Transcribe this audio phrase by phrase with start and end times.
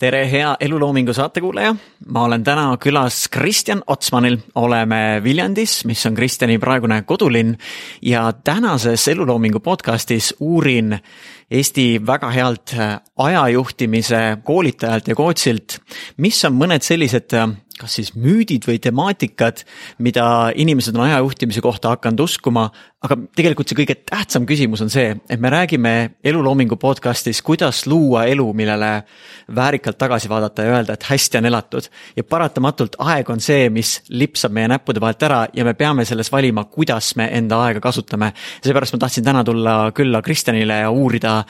[0.00, 1.74] tere, hea eluloomingu saatekuulaja,
[2.10, 7.54] ma olen täna külas Kristjan Otsmanil, oleme Viljandis, mis on Kristjani praegune kodulinn.
[8.02, 10.98] Ja tänases eluloomingu podcastis uurin
[11.50, 12.74] Eesti väga healt
[13.16, 15.78] ajajuhtimise koolitajalt ja coach'ilt,
[16.16, 17.36] mis on mõned sellised
[17.78, 19.64] kas siis müüdid või temaatikad,
[20.04, 22.70] mida inimesed on ajajuhtimise kohta hakanud uskuma.
[23.04, 28.24] aga tegelikult see kõige tähtsam küsimus on see, et me räägime eluloomingu podcast'is, kuidas luua
[28.30, 29.02] elu, millele
[29.54, 31.90] väärikalt tagasi vaadata ja öelda, et hästi on elatud.
[32.16, 36.32] ja paratamatult aeg on see, mis lipsab meie näppude vahelt ära ja me peame selles
[36.32, 38.32] valima, kuidas me enda aega kasutame.
[38.62, 41.44] seepärast ma tahtsin täna tulla külla Kristjanile ja uurida,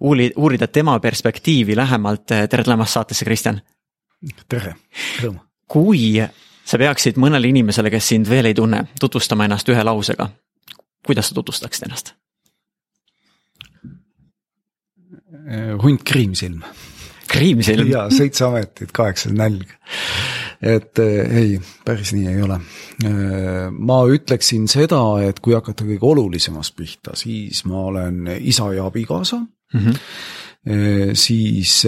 [0.00, 2.26] uurida, uurida tema perspektiivi lähemalt.
[2.26, 3.62] tere tulemast saatesse, Kristjan.
[4.48, 4.74] tere,
[5.22, 6.18] rõõm kui
[6.68, 10.28] sa peaksid mõnele inimesele, kes sind veel ei tunne, tutvustama ennast ühe lausega,
[11.06, 12.14] kuidas sa tutvustaksid ennast?
[15.82, 16.60] hunt Kriimsilm.
[17.28, 17.88] Kriimsilm?
[17.88, 19.70] jaa, seitse ametit, kaheksa nälg.
[20.62, 22.58] et eh, ei, päris nii ei ole.
[23.04, 28.88] Eh, ma ütleksin seda, et kui hakata kõige olulisemast pihta, siis ma olen isa ja
[28.90, 29.38] abikaasa
[29.74, 29.80] mm.
[29.80, 29.96] -hmm
[31.12, 31.86] siis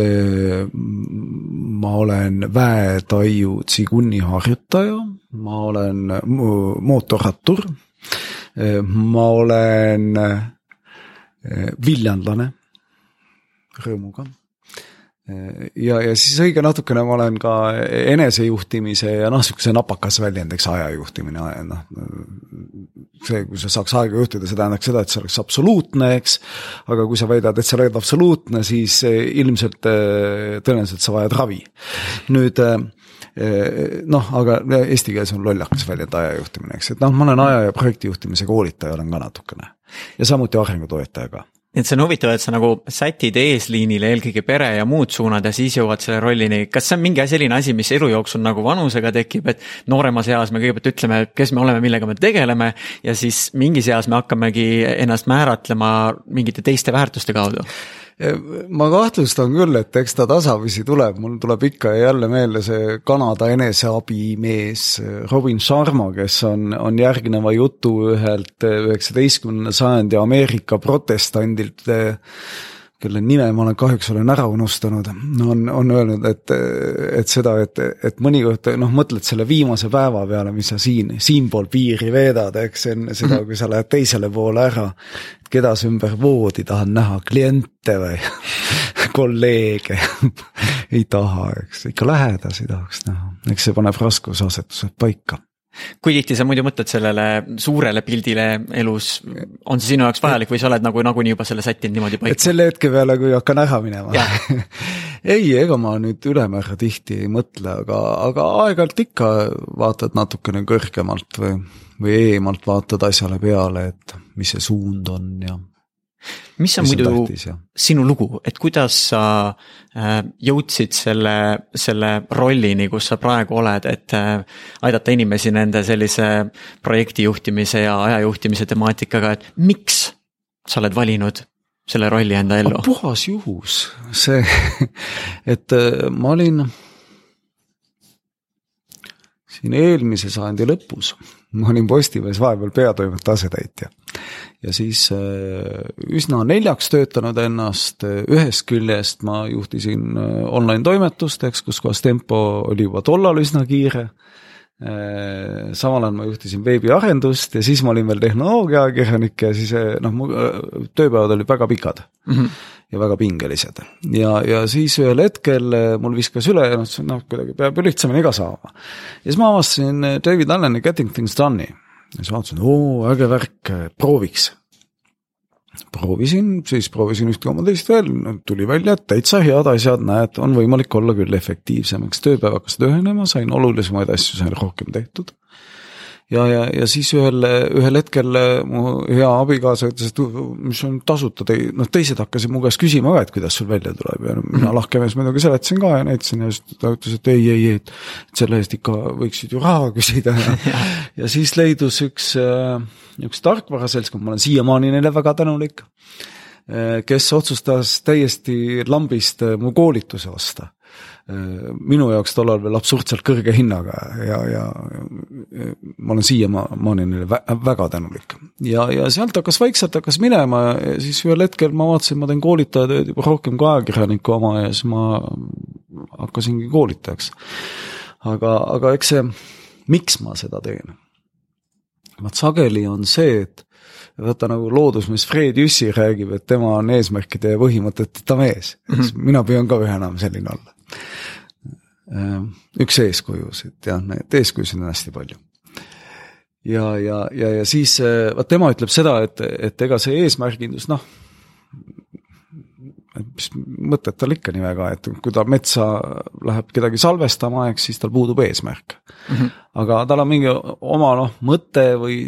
[1.83, 4.97] ma olen väetaiu tsiguni harjutaja,
[5.33, 6.13] ma olen
[6.81, 7.61] mootorrattur,
[8.87, 10.15] ma olen
[11.87, 12.53] viljandlane
[13.85, 14.25] rõõmuga
[15.77, 17.55] ja, ja siis õige natukene ma olen ka
[18.13, 21.83] enesejuhtimise ja noh, sihukese napakas väljend, eks ajajuhtimine, noh.
[23.27, 26.39] see, kui sa saaks aega juhtida, see tähendaks seda, et see oleks absoluutne, eks.
[26.93, 31.61] aga kui sa väidad, et sa oled absoluutne, siis ilmselt tõenäoliselt sa vajad ravi.
[32.35, 32.65] nüüd
[34.11, 37.77] noh, aga eesti keeles on lollakas väljend ajajuhtimine, eks, et noh, ma olen aja ja
[37.77, 39.73] projektijuhtimise koolitaja olen ka natukene
[40.19, 44.73] ja samuti arengutoetaja ka et see on huvitav, et sa nagu sätid eesliinile eelkõige pere
[44.75, 46.65] ja muud suunad ja siis jõuad selle rollini.
[46.67, 50.51] kas see on mingi selline asi, mis elu jooksul nagu vanusega tekib, et nooremas eas
[50.51, 52.73] me kõigepealt ütleme, kes me oleme, millega me tegeleme
[53.07, 54.67] ja siis mingis eas me hakkamegi
[54.97, 55.93] ennast määratlema
[56.27, 57.63] mingite teiste väärtuste kaudu?
[58.69, 62.99] Ma kahtlustan küll, et eks ta tasapisi tuleb, mul tuleb ikka ja jälle meelde see
[63.07, 64.85] Kanada eneseabimees
[65.31, 71.87] Robin Sharma, kes on, on järgneva jutu ühelt üheksateistkümnenda sajandi Ameerika protestandilt
[73.01, 75.07] kelle nime ma olen kahjuks olen ära unustanud,
[75.41, 76.53] on, on öelnud, et,
[77.17, 81.71] et seda, et, et mõnikord noh, mõtled selle viimase päeva peale, mis sa siin, siinpool
[81.73, 84.91] piiri veedad, eks enne seda, kui sa lähed teisele poole ära.
[85.51, 88.19] keda sa ümber voodi tahad näha, kliente või
[89.19, 89.99] kolleege
[90.97, 95.41] ei taha, eks ikka lähedasi tahaks näha, eks see paneb raskusasetused paika
[96.03, 97.27] kui tihti sa muidu mõtled sellele
[97.61, 98.47] suurele pildile
[98.81, 99.21] elus,
[99.71, 102.37] on see sinu jaoks vajalik või sa oled nagu nagunii juba selle sättinud niimoodi paika?
[102.37, 104.27] et selle hetke peale, kui hakkan ära minema
[105.37, 109.31] ei, ega ma nüüd ülemäära tihti ei mõtle, aga, aga aeg-ajalt ikka
[109.81, 111.57] vaatad natukene kõrgemalt või,
[112.03, 115.59] või eemalt vaatad asjale peale, et mis see suund on ja
[116.59, 121.35] mis on muidu tähtis, sinu lugu, et kuidas sa äh, jõudsid selle,
[121.75, 124.43] selle rollini, kus sa praegu oled, et äh,
[124.87, 126.29] aidata inimesi nende sellise
[126.85, 130.11] projektijuhtimise ja ajajuhtimise temaatikaga, et miks
[130.69, 131.43] sa oled valinud
[131.91, 132.83] selle rolli enda ellu?
[132.85, 133.81] puhas juhus,
[134.13, 134.45] see,
[135.55, 136.65] et äh, ma olin
[139.51, 141.15] siin eelmise sajandi lõpus,
[141.53, 143.89] ma olin Postimehes vahepeal peatoimetaja asetäitja
[144.63, 151.65] ja siis äh, üsna neljaks töötanud ennast, ühest küljest ma juhtisin äh, online toimetust, eks,
[151.67, 152.39] kus kohas tempo
[152.71, 154.11] oli juba tollal üsna kiire.
[154.81, 160.15] Äh, samal ajal ma juhtisin veebiarendust ja siis ma olin veel tehnoloogiakirjanik ja siis noh,
[160.17, 160.29] mu
[160.97, 162.37] tööpäevad olid väga pikad mm.
[162.37, 163.77] -hmm ja väga pingelised.
[164.11, 168.23] ja, ja siis ühel hetkel mul viskas üle ja noh, noh kuidagi peab ju lihtsamini
[168.23, 168.73] ka saama.
[168.73, 173.73] ja siis ma avastasin David Alleni Getting Things Done'i ja siis vaatasin, oo äge värk,
[173.99, 174.51] prooviks.
[175.95, 178.11] Proovisin, siis proovisin üht koma teist veel,
[178.49, 183.29] tuli välja, et täitsa head asjad, näed, on võimalik olla küll efektiivsemaks, tööpäev hakkas lühenema,
[183.31, 185.35] sain olulisemaid asju, sain rohkem tehtud
[186.31, 187.45] ja, ja, ja siis ühel,
[187.81, 190.23] ühel hetkel äh, mu hea abikaasa ütles, et
[190.63, 191.47] mis on tasuta,
[191.77, 194.27] noh teised hakkasid mu käest küsima ka, et kuidas sul välja tuleb.
[194.29, 194.79] Ja mina mhm.
[194.79, 197.81] lahke mees muidugi seletasin ka ja näitasin ja siis ta ütles, et ei, ei, ei,
[197.81, 197.95] et
[198.39, 200.37] selle eest ikka võiksid ju raha küsida.
[200.71, 200.77] Ja.
[201.17, 202.83] Ja siis leidus üks, äh,
[203.25, 210.31] üks tarkvaraseltskond, ma olen siiamaani neile väga tänulik, äh, kes otsustas täiesti lambist mu koolituse
[210.31, 210.69] osta
[211.31, 213.97] minu jaoks tollal veel absurdselt kõrge hinnaga
[214.27, 214.65] ja, ja,
[215.99, 218.37] ma olen siiamaani neile väga tänulik.
[218.65, 222.43] ja, ja sealt hakkas vaikselt hakkas minema ja siis ühel hetkel ma vaatasin, ma teen
[222.45, 225.05] koolitajatööd juba rohkem kui ajakirjaniku oma ja siis ma
[226.19, 227.31] hakkasingi koolitajaks.
[228.33, 229.25] aga, aga eks see,
[229.93, 230.97] miks ma seda teen?
[232.21, 233.65] vaat sageli on see, et
[234.21, 239.25] vaata nagu loodusmees Fred Jüssi räägib, et tema on eesmärkide ja põhimõteteta mees, eks -hmm.
[239.31, 240.75] mina püüan ka üha enam selline olla.
[242.11, 242.51] Ehm,
[242.83, 245.39] üks eeskujusid, jah, neid eeskujusid on hästi palju.
[246.67, 247.97] ja, ja, ja, ja siis
[248.37, 251.05] vaat tema ütleb seda, et, et ega see eesmärgindus, noh
[253.19, 253.49] mis
[253.91, 255.87] mõtet tal ikka nii väga, et kui ta metsa
[256.47, 259.35] läheb kedagi salvestama, eks siis tal puudub eesmärk mm.
[259.35, 259.51] -hmm.
[259.83, 262.21] aga tal on mingi oma noh, mõte või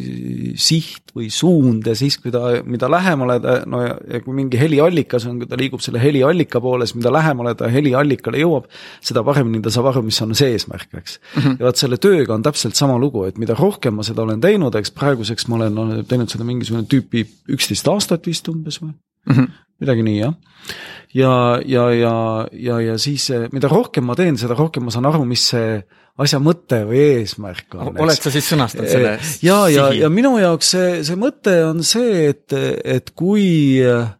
[0.58, 4.58] siht või suund ja siis, kui ta, mida lähemale ta, no ja, ja kui mingi
[4.58, 8.66] heliallikas on, kui ta liigub selle heliallika poole, siis mida lähemale ta heliallikale jõuab,
[9.00, 11.42] seda paremini ta saab aru, mis on see eesmärk, eks mm.
[11.42, 11.56] -hmm.
[11.60, 14.74] ja vot selle tööga on täpselt sama lugu, et mida rohkem ma seda olen teinud,
[14.74, 19.34] eks praeguseks ma olen no, teinud seda mingisugune tüüpi üksteist aastat vist umbes või mm.
[19.36, 20.36] -hmm midagi nii jah.
[21.14, 21.34] ja,
[21.66, 22.14] ja, ja,
[22.52, 25.82] ja, ja siis mida rohkem ma teen, seda rohkem ma saan aru, mis see
[26.20, 27.96] asja mõte või eesmärk on.
[28.04, 29.16] oled sa siis sõnastanud selle?
[29.44, 32.52] ja, ja, ja minu jaoks see, see mõte on see, et,
[32.84, 34.12] et kui äh,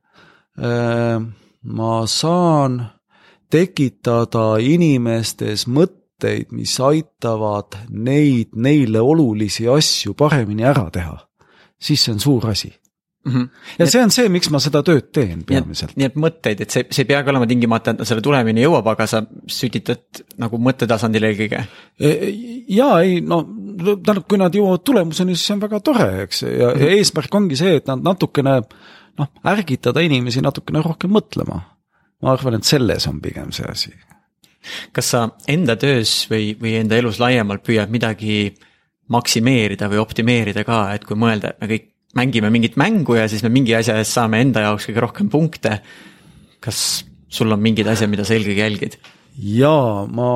[1.63, 2.79] ma saan
[3.53, 11.19] tekitada inimestes mõtteid, mis aitavad neid, neile olulisi asju paremini ära teha,
[11.77, 12.73] siis see on suur asi
[13.25, 13.49] Mm -hmm.
[13.79, 15.93] ja see on see, miks ma seda tööd teen peamiselt.
[15.97, 19.07] nii et mõtteid, et see, see ei peagi olema tingimata, et selle tulemini jõuab, aga
[19.07, 21.61] sa sütitad nagu mõttetasandil eelkõige.
[22.01, 22.11] E,
[22.69, 26.49] ja ei, no tähendab, kui nad jõuavad tulemuseni, siis see on väga tore, eks, ja
[26.49, 26.83] mm, -hmm.
[26.83, 28.57] ja eesmärk ongi see, et nad natukene
[29.19, 31.61] noh, ärgitada inimesi natukene rohkem mõtlema.
[32.23, 33.93] ma arvan, et selles on pigem see asi.
[34.93, 38.55] kas sa enda töös või, või enda elus laiemalt püüad midagi
[39.11, 43.45] maksimeerida või optimeerida ka, et kui mõelda, et me kõik mängime mingit mängu ja siis
[43.45, 45.81] me mingi asja eest saame enda jaoks kõige rohkem punkte.
[46.63, 48.99] kas sul on mingid asjad, mida sa eelkõige jälgid?
[49.33, 50.29] jaa, ma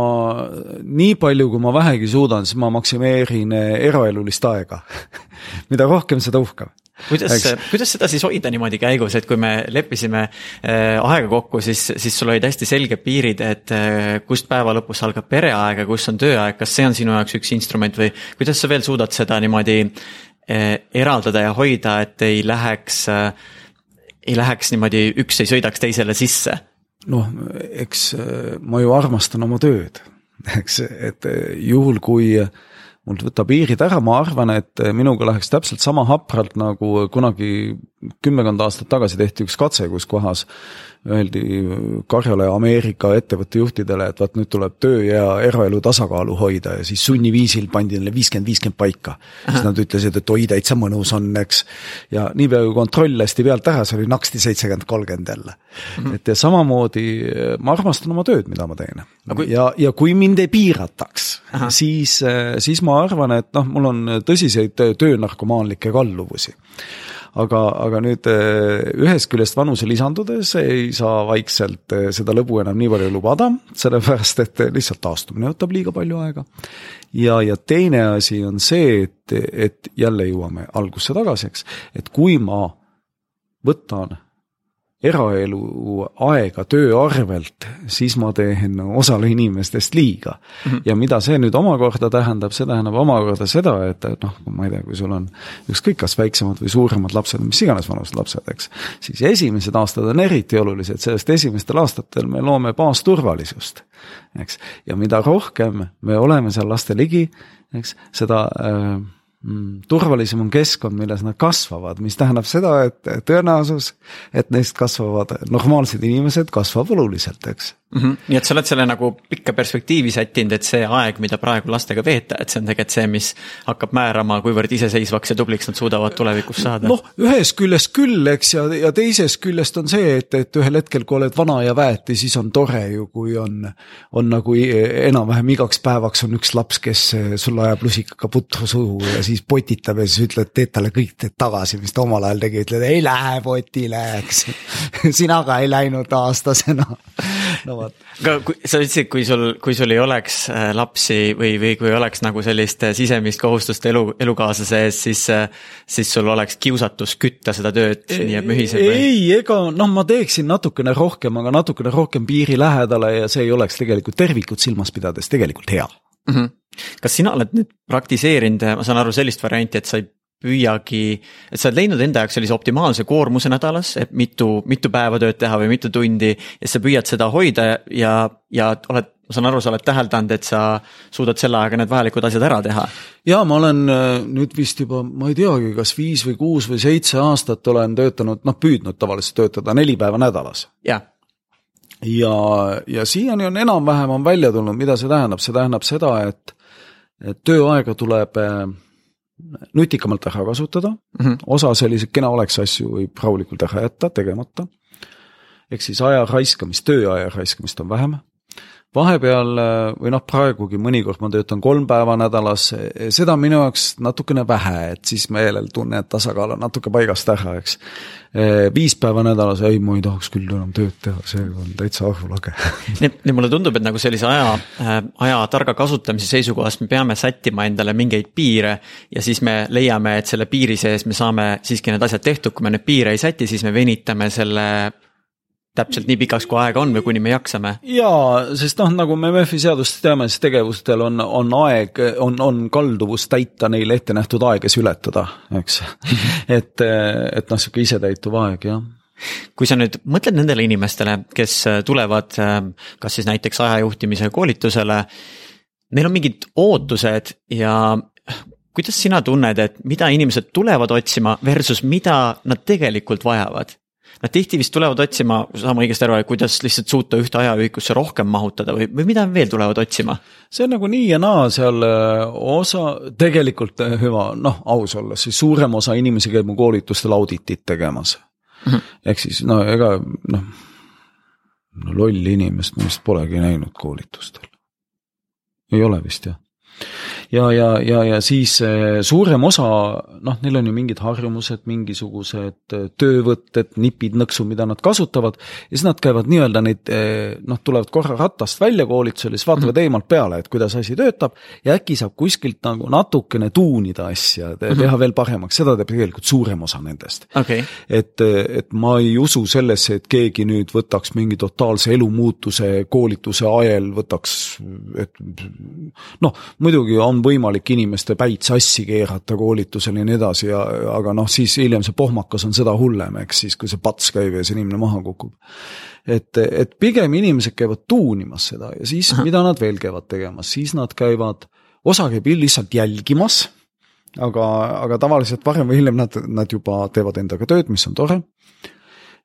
[0.81, 4.81] nii palju, kui ma vähegi suudan, siis ma maksimeerin eh, eraelulist aega
[5.71, 6.73] mida rohkem, seda uhkem
[7.11, 11.91] kuidas, kuidas seda siis hoida niimoodi käigus, et kui me leppisime äh, aega kokku, siis,
[12.01, 16.09] siis sul olid hästi selged piirid, et äh, kust päeva lõpus algab pereaeg ja kus
[16.09, 18.09] on tööaeg, kas see on sinu jaoks üks instrument või
[18.41, 23.49] kuidas sa veel suudad seda niimoodi Eh, eraldada ja hoida, et ei läheks, eh,
[24.27, 26.59] ei läheks niimoodi, üks ei sõidaks teisele sisse?
[27.07, 27.27] noh,
[27.83, 30.01] eks eh, ma ju armastan oma tööd,
[30.61, 31.29] eks, et
[31.63, 32.33] juhul, kui
[33.07, 37.77] mult võtab piirid ära, ma arvan, et minuga läheks täpselt sama hapralt nagu kunagi
[38.23, 40.47] kümmekond aastat tagasi tehti üks katse, kus kohas
[41.07, 41.43] öeldi
[42.11, 46.87] Karjala ja Ameerika ettevõtte juhtidele, et vaat nüüd tuleb töö ja eraelu tasakaalu hoida ja
[46.87, 49.17] siis sunniviisil pandi neile viiskümmend, viiskümmend paika.
[49.45, 51.65] siis nad ütlesid, et oi, täitsa mõnus on, eks.
[52.15, 55.55] ja niipea kui kontroll lasti pealt ära, see oli naksti seitsekümmend, kolmkümmend jälle.
[55.55, 56.15] -hmm.
[56.15, 57.07] et ja samamoodi
[57.61, 59.03] ma armastan oma tööd, mida ma teen
[59.35, 59.51] kui....
[59.53, 61.27] ja, ja kui mind ei piirataks,
[61.69, 62.21] siis,
[62.59, 66.57] siis ma arvan, et noh, mul on tõsiseid töönarkomaanlikke kalluvusi
[67.43, 72.79] aga, aga nüüd eh, ühest küljest vanuse lisandudes ei saa vaikselt eh, seda lõbu enam
[72.81, 76.47] nii palju lubada, sellepärast et lihtsalt taastumine võtab liiga palju aega.
[77.13, 81.67] ja, ja teine asi on see, et, et jälle jõuame algusse tagasi, eks,
[81.97, 82.67] et kui ma
[83.67, 84.17] võtan
[85.05, 90.71] eraelu aega töö arvelt, siis ma teen osale inimestest liiga mm.
[90.71, 90.83] -hmm.
[90.85, 94.83] ja mida see nüüd omakorda tähendab, see tähendab omakorda seda, et, noh, ma ei tea,
[94.87, 95.29] kui sul on
[95.73, 100.21] ükskõik, kas väiksemad või suuremad lapsed, mis iganes vanused lapsed, eks, siis esimesed aastad on
[100.21, 103.85] eriti olulised, sellest esimestel aastatel me loome baasturvalisust,
[104.41, 107.29] eks, ja mida rohkem me oleme seal laste ligi,
[107.75, 108.97] eks, seda äh,
[109.89, 113.93] turvalisem on keskkond, milles nad kasvavad, mis tähendab seda, et tõenäosus,
[114.35, 118.01] et neist kasvavad normaalsed inimesed, kasvab oluliselt, eks mm.
[118.01, 118.17] -hmm.
[118.29, 122.05] nii et sa oled selle nagu pikka perspektiivi sättinud, et see aeg, mida praegu lastega
[122.05, 123.29] veeta, et see on tegelikult see, mis
[123.67, 126.89] hakkab määrama, kuivõrd iseseisvaks ja tubliks nad suudavad tulevikus saada.
[126.89, 131.05] noh, ühest küljest küll, eks, ja, ja teisest küljest on see, et, et ühel hetkel,
[131.05, 133.67] kui oled vana ja väeti, siis on tore ju, kui on,
[134.13, 137.05] on nagu enam-vähem igaks päevaks on üks laps, kes
[137.41, 141.37] sulle ajab lusikaga putru suhu ja siis potitab ja siis ütled, teed talle kõik teed
[141.39, 144.47] tagasi, mis ta omal ajal tegi, ütled ei lähe potile, eks
[145.21, 146.87] sina ka ei läinud aastasena
[147.67, 147.95] no vot.
[148.21, 151.93] aga kui sa ütlesid, kui sul, kui sul ei oleks äh, lapsi või, või kui
[151.97, 155.47] oleks nagu sellist äh, sisemist kohustust elu, elukaaslase ees, siis, äh,
[155.89, 158.99] siis sul oleks kiusatus kütta seda tööd nii et mühiseb või?
[159.09, 163.55] ei, ega noh, ma teeksin natukene rohkem, aga natukene rohkem piiri lähedale ja see ei
[163.55, 166.35] oleks tegelikult tervikut silmas pidades tegelikult hea mm.
[166.35, 166.93] -hmm.
[167.03, 170.09] kas sina oled nüüd praktiseerinud, ma saan aru sellist varianti, et sa ei
[170.43, 171.17] püüagi,
[171.51, 175.39] et sa oled leidnud enda jaoks sellise optimaalse koormuse nädalas, et mitu, mitu päeva tööd
[175.41, 176.35] teha või mitu tundi.
[176.61, 178.13] ja sa püüad seda hoida ja,
[178.53, 180.61] ja oled, ma saan aru, sa oled täheldanud, et sa
[181.11, 182.87] suudad selle ajaga need vajalikud asjad ära teha.
[183.27, 186.81] ja ma olen äh, nüüd vist juba, ma ei teagi, kas viis või kuus või
[186.85, 191.03] seitse aastat olen töötanud, noh püüdnud tavaliselt töötada neli päeva nädalas jah
[192.05, 192.37] ja,
[192.87, 196.53] ja siiani on enam-vähem on välja tulnud, mida see tähendab, see tähendab seda, et,
[197.25, 198.67] et tööaega tuleb äh,
[199.75, 201.39] nutikamalt ära kasutada mm, -hmm.
[201.47, 204.67] osa selliseid kena oleks asju võib rahulikult ära jätta, tegemata.
[205.71, 208.17] ehk siis aja raiskamist, tööaja raiskamist on vähem
[208.97, 209.61] vahepeal
[210.01, 212.71] või noh, praegugi mõnikord ma töötan kolm päeva nädalas,
[213.15, 217.29] seda on minu jaoks natukene vähe, et siis meelel tunne, et tasakaal on natuke paigast
[217.33, 217.79] ära, eks.
[218.75, 222.53] viis päeva nädalas, ei, ma ei tahaks küll enam tööd teha, see on täitsa arvulage
[223.01, 224.57] nii, nii mulle tundub, et nagu sellise aja,
[225.25, 228.79] aja targa kasutamise seisukohast me peame sättima endale mingeid piire
[229.13, 232.67] ja siis me leiame, et selle piiri sees me saame siiski need asjad tehtud, kui
[232.67, 234.69] me neid piire ei säti, siis me venitame selle
[235.77, 237.77] täpselt nii pikaks, kui aega on või kuni me jaksame.
[237.93, 242.67] jaa, sest noh, nagu me MEF-i seadust teame, siis tegevustel on, on aeg, on, on
[242.73, 245.27] kalduvus täita neile ette nähtud aega, siis ületada,
[245.61, 245.81] eks
[246.59, 248.85] et, et noh, sihuke isetäituv aeg, jah
[249.57, 251.53] kui sa nüüd mõtled nendele inimestele, kes
[251.89, 252.35] tulevad
[253.01, 254.99] kas siis näiteks ajajuhtimise koolitusele,
[255.97, 257.73] neil on mingid ootused ja
[258.77, 263.73] kuidas sina tunned, et mida inimesed tulevad otsima versus mida nad tegelikult vajavad?
[264.23, 268.73] Nad tihti vist tulevad otsima, saame õigesti aru, kuidas lihtsalt suuta ühte ajaühikusse rohkem mahutada
[268.77, 270.17] või, või mida veel tulevad otsima?
[270.51, 272.23] see on nagu nii ja naa seal äh,
[272.57, 272.85] osa,
[273.19, 278.17] tegelikult äh, hüva, noh, aus olles, siis suurem osa inimesi käib mu koolitustel auditit tegemas
[278.17, 278.73] mm.
[278.73, 278.89] -hmm.
[279.05, 279.97] ehk siis no ega
[280.33, 280.49] noh,
[281.85, 284.49] no lolli inimest ma vist polegi näinud koolitustel.
[285.73, 286.41] ei ole vist jah
[287.33, 289.67] ja, ja, ja, ja siis eh, suurem osa,
[290.25, 295.39] noh, neil on ju mingid harjumused, mingisugused eh, töövõtted, nipid, nõksud, mida nad kasutavad.
[295.39, 299.73] ja siis nad käivad nii-öelda neid, eh, noh, tulevad korra ratast välja koolitusele, siis vaatavad
[299.73, 299.83] mm -hmm.
[299.83, 301.33] eemalt peale, et kuidas asi töötab.
[301.65, 304.99] ja äkki saab kuskilt nagu natukene tuunida asja, teha mm -hmm.
[304.99, 307.63] veel paremaks, seda teeb tegelikult suurem osa nendest okay..
[307.89, 313.91] et, et ma ei usu sellesse, et keegi nüüd võtaks mingi totaalse elumuutuse koolituse ajel,
[313.97, 314.59] võtaks,
[314.99, 315.11] et
[316.21, 320.63] noh, muidugi on võimalik inimeste päid sassi keerata koolitusel ja nii edasi ja
[320.95, 324.39] aga noh, siis hiljem see pohmakas on seda hullem, eks siis, kui see pats käib
[324.39, 325.35] ja see inimene maha kukub.
[326.07, 330.75] et, et pigem inimesed käivad tuunimas seda ja siis, mida nad veel käivad tegemas, siis
[330.79, 331.49] nad käivad,
[331.85, 333.47] osa käib lihtsalt jälgimas,
[334.19, 334.47] aga,
[334.87, 338.21] aga tavaliselt varem või hiljem nad, nad juba teevad endaga tööd, mis on tore.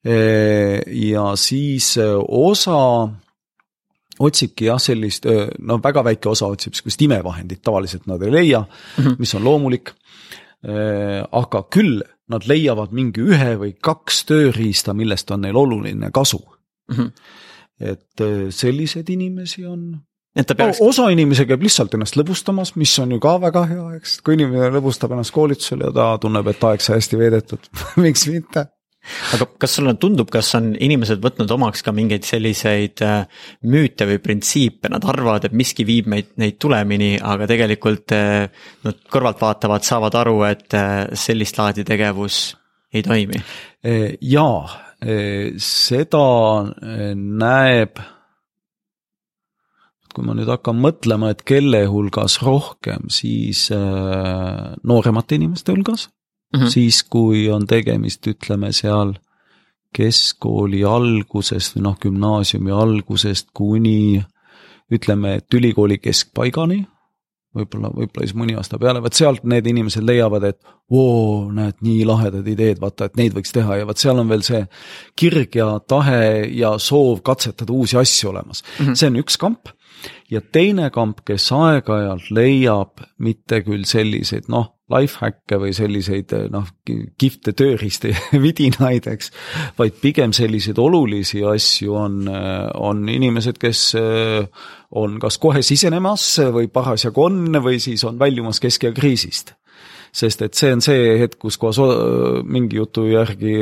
[0.03, 2.79] ja siis osa
[4.21, 5.25] otsibki jah, sellist,
[5.59, 9.19] no väga väike osa otsib sihukest imevahendit, tavaliselt nad ei leia mm, -hmm.
[9.19, 9.93] mis on loomulik.
[11.31, 16.95] aga küll nad leiavad mingi ühe või kaks tööriista, millest on neil oluline kasu mm.
[16.95, 17.11] -hmm.
[17.79, 18.23] et
[18.53, 19.97] selliseid inimesi on
[20.35, 20.81] et ta peaks.
[20.81, 24.69] osa inimesi käib lihtsalt ennast lõbustamas, mis on ju ka väga hea, eks, kui inimene
[24.77, 27.71] lõbustab ennast koolitusel ja ta tunneb, et aeg sai hästi veedetud
[28.05, 28.67] miks mitte
[29.35, 33.23] aga kas sulle tundub, kas on inimesed võtnud omaks ka mingeid selliseid äh,
[33.71, 39.01] müüte või printsiipe, nad arvavad, et miski viib meid, neid tulemini, aga tegelikult äh, nad
[39.11, 42.43] kõrvalt vaatavad, saavad aru, et äh, sellist laadi tegevus
[42.93, 43.39] ei toimi?
[43.81, 44.73] jaa,
[45.57, 46.25] seda
[47.17, 48.01] näeb
[50.11, 56.09] kui ma nüüd hakkan mõtlema, et kelle hulgas rohkem, siis nooremate inimeste hulgas
[56.53, 56.69] mm, -hmm.
[56.69, 59.15] siis kui on tegemist, ütleme seal
[59.95, 64.23] keskkooli algusest või noh, gümnaasiumi algusest kuni
[64.91, 66.81] ütleme, et ülikooli keskpaigani,
[67.55, 70.59] võib-olla, võib-olla siis mõni aasta peale, vot sealt need inimesed leiavad, et
[70.91, 74.43] oo, näed, nii lahedad ideed, vaata, et neid võiks teha ja vot seal on veel
[74.47, 74.63] see
[75.19, 78.85] kirg ja tahe ja soov katsetada uusi asju olemas mm.
[78.85, 78.99] -hmm.
[78.99, 79.71] see on üks kamp
[80.31, 86.67] ja teine kamp, kes aeg-ajalt leiab mitte küll selliseid noh, life hack'e või selliseid noh,
[86.85, 88.13] kihvte tööriiste
[88.45, 89.31] vidinaid, eks.
[89.79, 93.85] vaid pigem selliseid olulisi asju on, on inimesed, kes
[94.91, 99.55] on kas kohe sisenemas või parasjagu on või siis on väljumas kesk- ja kriisist
[100.11, 101.79] sest et see on see hetk, kus kohas
[102.43, 103.53] mingi jutu järgi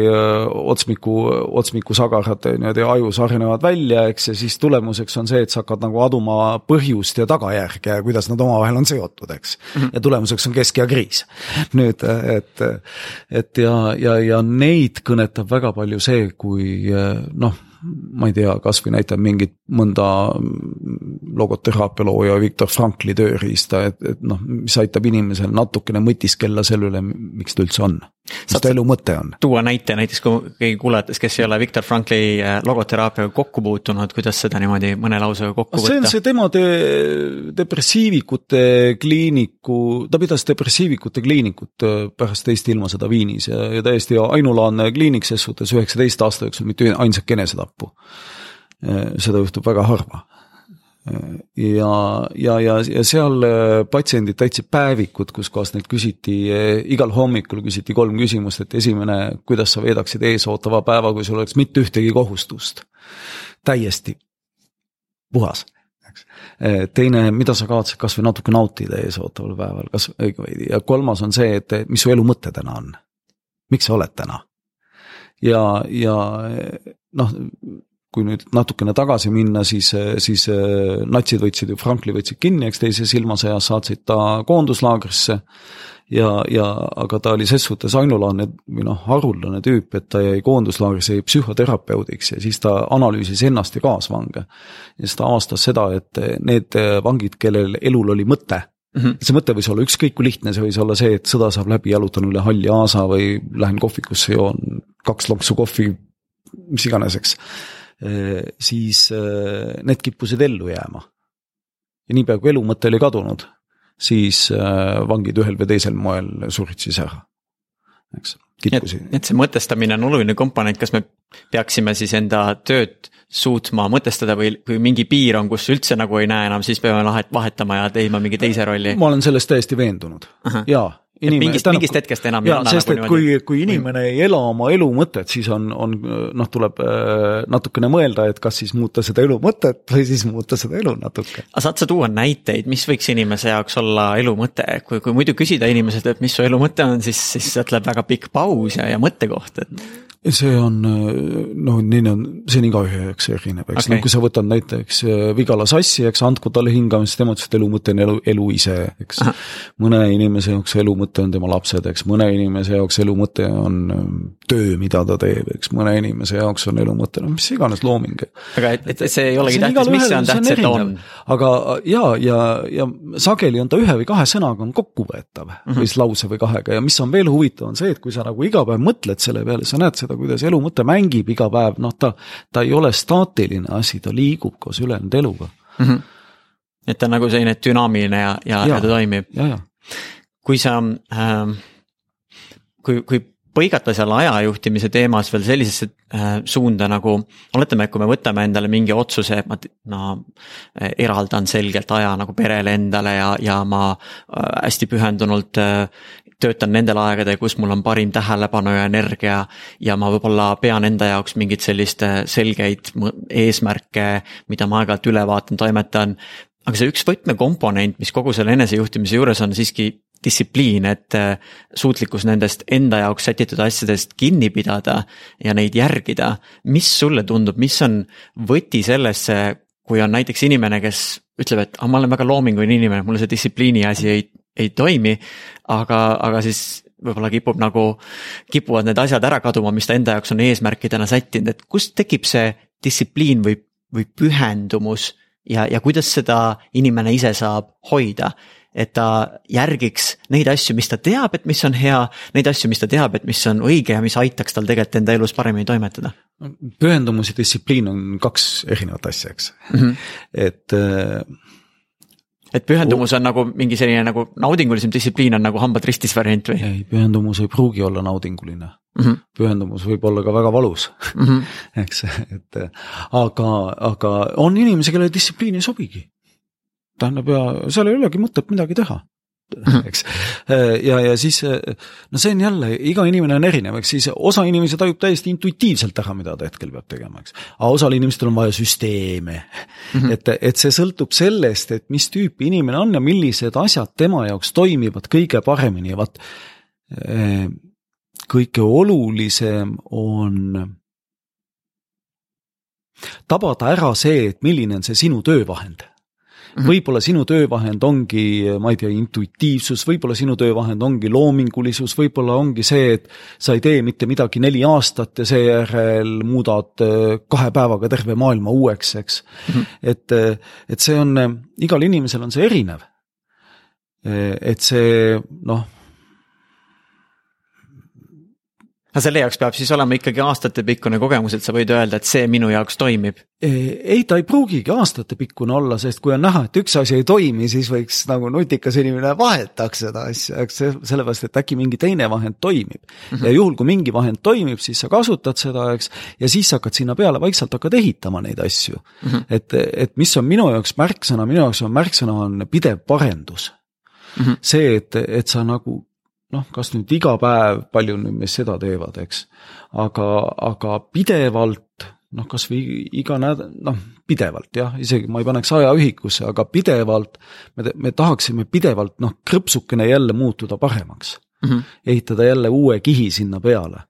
[0.50, 1.16] otsmiku,
[1.62, 6.02] otsmikusagarad niimoodi ajus arenevad välja, eks, ja siis tulemuseks on see, et sa hakkad nagu
[6.02, 9.82] aduma põhjust ja tagajärge ja kuidas nad omavahel on seotud, eks mm.
[9.82, 9.90] -hmm.
[9.94, 11.26] ja tulemuseks on kesk- ja kriis.
[11.74, 12.04] nüüd,
[12.36, 12.62] et,
[13.32, 16.90] et ja, ja, ja neid kõnetab väga palju see, kui
[17.34, 20.06] noh ma ei tea, kasvõi näitan mingit mõnda
[21.40, 27.02] logoteraapia looja Viktor Frankli tööriista, et, et noh, mis aitab inimesel natukene mõtiskleda selle üle,
[27.04, 28.00] miks ta üldse on.
[28.30, 29.32] mis ta elu mõte on.
[29.42, 34.14] tuua näite näiteks, kui keegi kuulates, kes ei ole Viktor Frankli äh, logoteraapiaga kokku puutunud,
[34.14, 35.88] kuidas seda niimoodi mõne lausega kokku võtta?
[35.88, 36.66] see on see tema de,
[37.58, 38.64] depressiivikute
[39.02, 39.80] kliiniku,
[40.12, 45.48] ta pidas depressiivikute kliinikut äh, pärast teist ilmasõda Viinis ja, ja täiesti ainulaadne kliinik ses
[45.48, 47.69] suhtes, üheksateist aasta jooksul mitte ainsatki enesetappu.
[48.80, 50.26] Äh, seda juhtub väga harva
[51.56, 57.14] ja, ja, ja, ja seal äh, patsiendid täitsid päevikud, kus kohas neilt küsiti, äh, igal
[57.16, 61.84] hommikul küsiti kolm küsimust, et esimene, kuidas sa veedaksid eesootava päeva, kui sul oleks mitte
[61.84, 62.86] ühtegi kohustust.
[63.66, 64.16] täiesti
[65.34, 65.66] puhas,
[66.10, 66.26] eks.
[66.62, 71.34] Äh, teine, mida sa kavatsed kasvõi natuke nautida eesootaval päeval, kas veidi ja kolmas on
[71.36, 72.94] see, et mis su elu mõte täna on.
[73.72, 74.44] miks sa oled täna?
[75.42, 76.16] ja, ja
[77.18, 77.32] noh
[78.14, 79.92] kui nüüd natukene tagasi minna, siis,
[80.24, 85.40] siis äh, natsid võtsid ju, Frankli võtsid kinni, eks teises ilmasõjas saatsid ta koonduslaagrisse.
[86.10, 86.66] ja, ja
[87.04, 92.34] aga ta oli ses suhtes ainulaadne või noh, haruldane tüüp, et ta jäi koonduslaagrisse psühhoterapeudiks
[92.34, 94.46] ja siis ta analüüsis ennast ja kaasvange.
[94.98, 96.74] ja siis ta avastas seda, et need
[97.06, 99.18] vangid, kellel elul oli mõte Mm -hmm.
[99.22, 101.92] see mõte võis olla ükskõik kui lihtne, see võis olla see, et sõda saab läbi,
[101.92, 105.92] jalutan üle halli aasa või lähen kohvikusse, joon kaks lonksu kohvi,
[106.70, 107.36] mis iganes, eks
[108.64, 111.02] siis need kippusid ellu jääma.
[112.08, 113.44] ja niipea kui elu mõte oli kadunud,
[114.00, 114.46] siis
[115.12, 117.18] vangid ühel või teisel moel surid siis ära,
[118.16, 118.38] eks.
[118.72, 121.04] et, et see mõtestamine on oluline komponent, kas me
[121.52, 126.28] peaksime siis enda tööd suutma mõtestada või kui mingi piir on, kus üldse nagu ei
[126.30, 128.96] näe enam, siis peame lahet vahetama ja teima mingi teise rolli?
[128.98, 130.26] ma olen sellest täiesti veendunud
[130.68, 130.88] ja
[131.20, 133.40] Inimene, mingist, mingist hetkest enam ei anna sest, nagu niimoodi.
[133.44, 137.90] kui, kui inimene ei ela oma elu mõtet, siis on, on noh, tuleb äh, natukene
[137.92, 141.44] mõelda, et kas siis muuta seda elu mõtet või siis muuta seda elu natuke.
[141.50, 145.36] aga saad sa tuua näiteid, mis võiks inimese jaoks olla elu mõte, kui, kui muidu
[145.36, 148.80] küsida inimeselt, et mis su elu mõte on, siis, siis sealt läheb väga pikk paus
[148.80, 153.86] ja, ja mõttekoht, et see on noh, nii on, see on igaühe jaoks erinev, eks
[153.86, 157.48] okay., no kui sa võtad näiteks äh, Vigala Sassi, eks andku talle hingamist, tema ütles,
[157.48, 159.22] et elu mõte on elu, elu ise, eks.
[159.80, 163.78] mõne inimese jaoks elu mõte on tema lapsed, eks, mõne inimese jaoks elu mõte on
[163.96, 164.18] ähm,
[164.50, 168.26] töö, mida ta teeb, eks, mõne inimese jaoks on elu mõte, no mis iganes looming.
[168.60, 170.94] aga et, et see ei olegi tähtis, mis see on tähtis, et on.
[171.36, 171.54] aga
[171.88, 172.42] ja, ja,
[172.76, 172.90] ja
[173.24, 175.80] sageli on ta ühe või kahe sõnaga on kokkuvõetav mm -hmm.
[175.80, 178.28] või siis lause või kahega ja mis on veel huvitav, on see, et kui sa
[178.28, 181.80] nagu iga päev mõtled selle peale, sa näed seda, kuidas elu mõte mängib iga päev,
[181.84, 182.14] noh, ta,
[182.54, 185.86] ta ei ole staatiline asi, ta liigub koos ülejäänud eluga mm.
[185.86, 186.02] -hmm.
[186.88, 189.26] et ta on nagu selline dünaamiline ja, ja, ja, ja ta toimib.
[190.46, 190.78] kui sa
[191.14, 191.58] äh,,
[192.84, 193.20] kui, kui
[193.60, 197.18] põigata seal ajajuhtimise teemas veel sellisesse äh, suunda nagu,
[197.58, 199.60] oletame, et kui me võtame endale mingi otsuse, et ma
[199.92, 200.02] no
[200.80, 205.88] eraldan selgelt aja nagu perele endale ja, ja ma äh, hästi pühendunult äh,
[206.40, 209.40] töötan nendel aegadel, kus mul on parim tähelepanu ja energia
[209.84, 212.94] ja ma võib-olla pean enda jaoks mingeid sellist selgeid
[213.28, 214.06] eesmärke,
[214.48, 216.16] mida ma aeg-ajalt üle vaatan, toimetan.
[216.64, 219.90] aga see üks võtmekomponent, mis kogu selle enesejuhtimise juures on siiski
[220.26, 221.38] distsipliin, et äh,
[221.76, 225.04] suutlikkus nendest enda jaoks sätitud asjadest kinni pidada
[225.44, 226.38] ja neid järgida.
[226.64, 228.04] mis sulle tundub, mis on
[228.48, 229.56] võti sellesse,
[229.88, 233.32] kui on näiteks inimene, kes ütleb, et ah, ma olen väga loominguline inimene, mulle see
[233.32, 234.28] distsipliini asi ei
[234.60, 235.16] ei toimi.
[235.70, 237.84] aga, aga siis võib-olla kipub nagu,
[238.52, 242.26] kipuvad need asjad ära kaduma, mis ta enda jaoks on eesmärkidena sättinud, et kust tekib
[242.28, 242.50] see
[242.84, 243.56] distsipliin või,
[243.94, 245.14] või pühendumus
[245.48, 248.34] ja, ja kuidas seda inimene ise saab hoida
[248.76, 249.06] et ta
[249.50, 252.00] järgiks neid asju, mis ta teab, et mis on hea,
[252.36, 255.16] neid asju, mis ta teab, et mis on õige ja mis aitaks tal tegelikult enda
[255.18, 256.14] elus paremini toimetada.
[256.80, 259.80] pühendumus ja distsipliin on kaks erinevat asja, eks mm.
[259.80, 259.96] -hmm.
[260.34, 261.22] et äh,
[262.54, 266.62] et pühendumus on nagu mingi selline nagu naudingulisem distsipliin on nagu hambad ristis variant või?
[266.66, 269.04] ei, pühendumus ei pruugi olla naudinguline mm.
[269.04, 269.18] -hmm.
[269.38, 271.44] pühendumus võib olla ka väga valus mm, -hmm.
[271.84, 272.04] eks,
[272.36, 272.62] et
[273.12, 273.52] aga,
[273.92, 276.10] aga on inimesi, kellele distsipliin ei sobigi.
[277.00, 279.00] Tähendab ja seal ei olegi mõtet midagi teha
[279.50, 279.88] Mhm.
[279.90, 280.04] eks.
[280.84, 284.78] ja, ja siis no see on jälle, iga inimene on erinev, eks siis osa inimesi
[284.78, 287.34] tajub täiesti intuitiivselt ära, mida ta hetkel peab tegema, eks.
[287.58, 290.04] aga osal inimestel on vaja süsteeme mm.
[290.04, 290.14] -hmm.
[290.14, 294.54] et, et see sõltub sellest, et mis tüüpi inimene on ja millised asjad tema jaoks
[294.54, 296.22] toimivad kõige paremini ja vaat
[298.30, 300.38] kõige olulisem on
[303.28, 305.89] tabada ära see, et milline on see sinu töövahend.
[306.68, 308.26] Võib-olla sinu töövahend ongi,
[308.62, 313.64] ma ei tea, intuitiivsus, võib-olla sinu töövahend ongi loomingulisus, võib-olla ongi see, et sa ei
[313.64, 319.24] tee mitte midagi neli aastat ja seejärel muudad äh, kahe päevaga terve maailma uueks, eks
[319.24, 319.54] mm.
[319.54, 319.66] -hmm.
[319.94, 321.16] et, äh, et see on,
[321.62, 322.86] igal inimesel on see erinev.
[324.02, 325.66] et see noh
[328.90, 332.26] aga selle jaoks peab siis olema ikkagi aastatepikkune kogemus, et sa võid öelda, et see
[332.32, 333.20] minu jaoks toimib?
[333.40, 337.48] ei, ta ei pruugigi aastatepikkune olla, sest kui on näha, et üks asi ei toimi,
[337.48, 340.58] siis võiks nagu nutikas inimene vahetaks seda asja, eks
[340.90, 342.90] sellepärast, et äkki mingi teine vahend toimib mm.
[343.14, 343.26] -hmm.
[343.30, 346.96] ja juhul, kui mingi vahend toimib, siis sa kasutad seda, eks, ja siis hakkad sinna
[347.00, 349.10] peale vaikselt hakkad ehitama neid asju mm.
[349.10, 349.24] -hmm.
[349.30, 353.54] et, et mis on minu jaoks märksõna, minu jaoks on märksõna on pidev parendus
[354.18, 354.26] mm.
[354.26, 354.38] -hmm.
[354.42, 355.86] see, et, et sa nagu
[356.36, 359.24] noh, kas nüüd iga päev, palju nüüd meist seda teevad, eks.
[359.86, 360.10] aga,
[360.50, 361.88] aga pidevalt
[362.18, 362.62] noh, kasvõi
[363.02, 363.78] iga nädal, noh
[364.10, 367.20] pidevalt jah, isegi ma ei paneks ajaühikusse, aga pidevalt
[367.58, 371.50] me, me tahaksime pidevalt noh, krõpsukene jälle muutuda paremaks mm.
[371.50, 371.62] -hmm.
[371.86, 373.84] ehitada jälle uue kihi sinna peale.